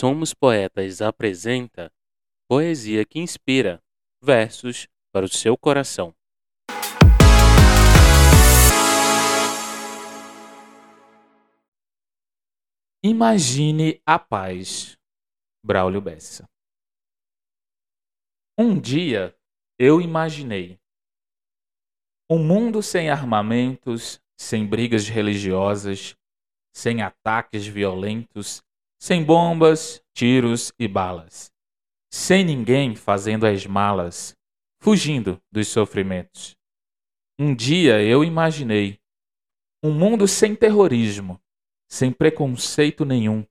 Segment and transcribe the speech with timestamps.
[0.00, 1.92] Somos Poetas apresenta
[2.48, 3.82] Poesia que Inspira
[4.18, 6.14] versos para o seu coração.
[13.04, 14.96] Imagine a paz.
[15.62, 16.48] Braulio Bessa.
[18.58, 19.36] Um dia
[19.78, 20.80] eu imaginei
[22.30, 26.16] um mundo sem armamentos, sem brigas religiosas,
[26.74, 28.62] sem ataques violentos,
[29.00, 31.50] sem bombas, tiros e balas,
[32.12, 34.36] sem ninguém fazendo as malas,
[34.82, 36.54] fugindo dos sofrimentos.
[37.38, 39.00] Um dia eu imaginei
[39.82, 41.40] um mundo sem terrorismo,
[41.88, 43.46] sem preconceito nenhum,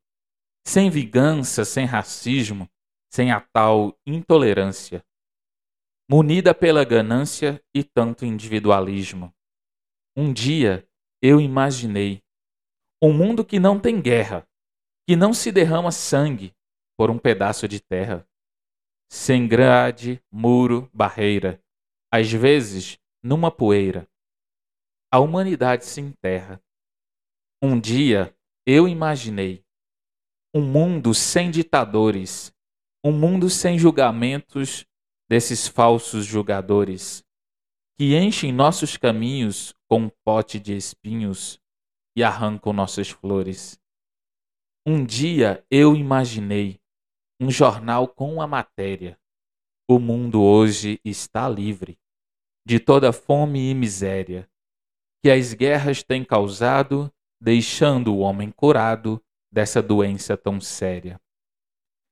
[0.68, 2.70] sem vingança, sem racismo,
[3.12, 5.04] sem a tal intolerância,
[6.08, 9.34] munida pela ganância e tanto individualismo.
[10.16, 10.88] Um dia
[11.24, 12.22] eu imaginei
[13.02, 14.48] um mundo que não tem guerra,
[15.10, 16.54] que não se derrama sangue
[16.96, 18.30] por um pedaço de terra,
[19.12, 21.60] sem grade, muro, barreira,
[22.14, 24.08] às vezes numa poeira.
[25.12, 26.62] A humanidade se enterra.
[27.60, 29.66] Um dia eu imaginei
[30.54, 32.54] um mundo sem ditadores,
[33.04, 34.86] um mundo sem julgamentos
[35.28, 37.26] desses falsos julgadores,
[37.98, 41.60] que enchem nossos caminhos com um pote de espinhos
[42.16, 43.80] e arrancam nossas flores.
[44.86, 46.80] Um dia eu imaginei
[47.40, 49.20] um jornal com a matéria.
[49.90, 51.98] O mundo hoje está livre
[52.66, 54.50] de toda fome e miséria
[55.22, 61.20] que as guerras têm causado, deixando o homem curado dessa doença tão séria.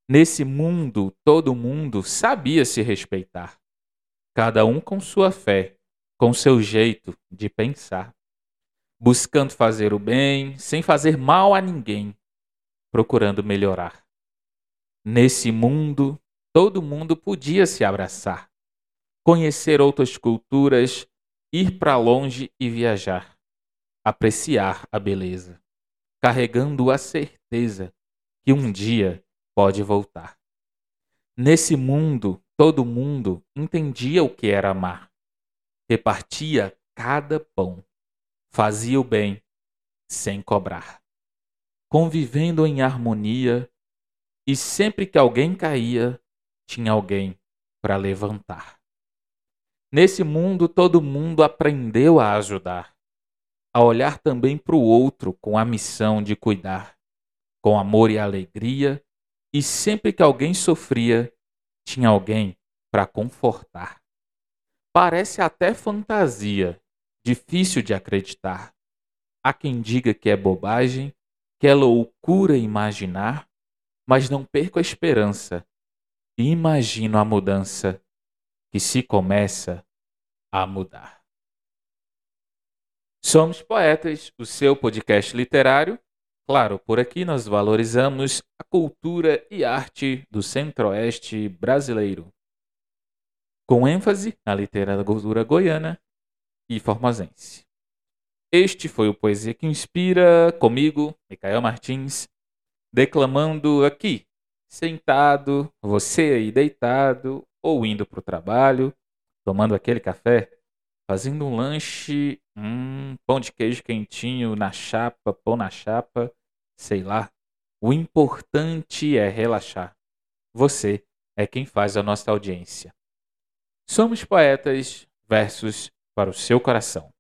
[0.09, 3.57] Nesse mundo, todo mundo sabia se respeitar,
[4.35, 5.77] cada um com sua fé,
[6.17, 8.13] com seu jeito de pensar,
[8.99, 12.15] buscando fazer o bem sem fazer mal a ninguém,
[12.97, 14.03] procurando melhorar.
[15.05, 16.19] Nesse mundo,
[16.51, 18.49] todo mundo podia se abraçar,
[19.23, 21.07] conhecer outras culturas,
[21.53, 23.37] ir para longe e viajar,
[24.03, 25.61] apreciar a beleza,
[26.19, 27.93] carregando a certeza
[28.43, 29.23] que um dia
[29.55, 30.35] pode voltar.
[31.37, 35.11] Nesse mundo, todo mundo entendia o que era amar,
[35.87, 37.85] repartia cada pão,
[38.49, 39.39] fazia o bem
[40.09, 40.99] sem cobrar,
[41.89, 43.69] convivendo em harmonia,
[44.47, 46.21] e sempre que alguém caía,
[46.67, 47.37] tinha alguém
[47.81, 48.79] para levantar.
[49.91, 52.95] Nesse mundo, todo mundo aprendeu a ajudar,
[53.73, 56.97] a olhar também para o outro com a missão de cuidar,
[57.61, 59.03] com amor e alegria
[59.53, 61.33] e sempre que alguém sofria,
[61.87, 62.57] tinha alguém
[62.91, 64.01] para confortar.
[64.93, 66.81] Parece até fantasia,
[67.25, 68.73] difícil de acreditar.
[69.43, 71.13] Há quem diga que é bobagem,
[71.59, 73.47] que é loucura imaginar,
[74.07, 75.65] mas não perco a esperança
[76.37, 77.99] imagino a mudança
[78.71, 79.83] que se começa
[80.51, 81.23] a mudar.
[83.25, 85.99] Somos Poetas, o seu podcast literário
[86.49, 92.33] Claro, por aqui nós valorizamos a cultura e arte do centro-oeste brasileiro,
[93.67, 95.99] com ênfase na literatura goiana
[96.69, 97.66] e formosense.
[98.51, 102.29] Este foi o Poesia que Inspira, comigo, Micael Martins,
[102.93, 104.25] declamando aqui,
[104.69, 108.93] sentado, você aí deitado ou indo para o trabalho,
[109.43, 110.49] tomando aquele café,
[111.09, 116.33] fazendo um lanche, um pão de queijo quentinho na chapa, pão na chapa,
[116.77, 117.29] sei lá.
[117.81, 119.93] O importante é relaxar.
[120.53, 121.03] Você
[121.35, 122.95] é quem faz a nossa audiência.
[123.89, 127.13] Somos poetas, versos para o seu coração.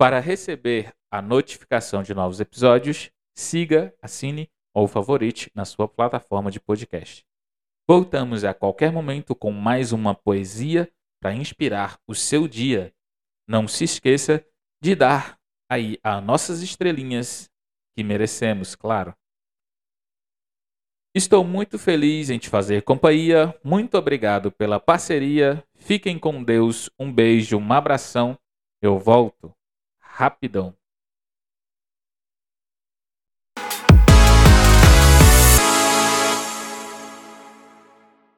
[0.00, 6.60] Para receber a notificação de novos episódios, siga, assine ou favorite na sua plataforma de
[6.60, 7.26] podcast.
[7.84, 10.88] Voltamos a qualquer momento com mais uma poesia
[11.20, 12.94] para inspirar o seu dia.
[13.48, 14.46] Não se esqueça
[14.80, 15.36] de dar
[15.68, 17.50] aí as nossas estrelinhas
[17.96, 19.12] que merecemos, claro.
[21.12, 23.52] Estou muito feliz em te fazer companhia.
[23.64, 25.64] Muito obrigado pela parceria.
[25.74, 26.88] Fiquem com Deus.
[26.96, 28.38] Um beijo, um abração.
[28.80, 29.57] Eu volto
[30.18, 30.74] rapidão.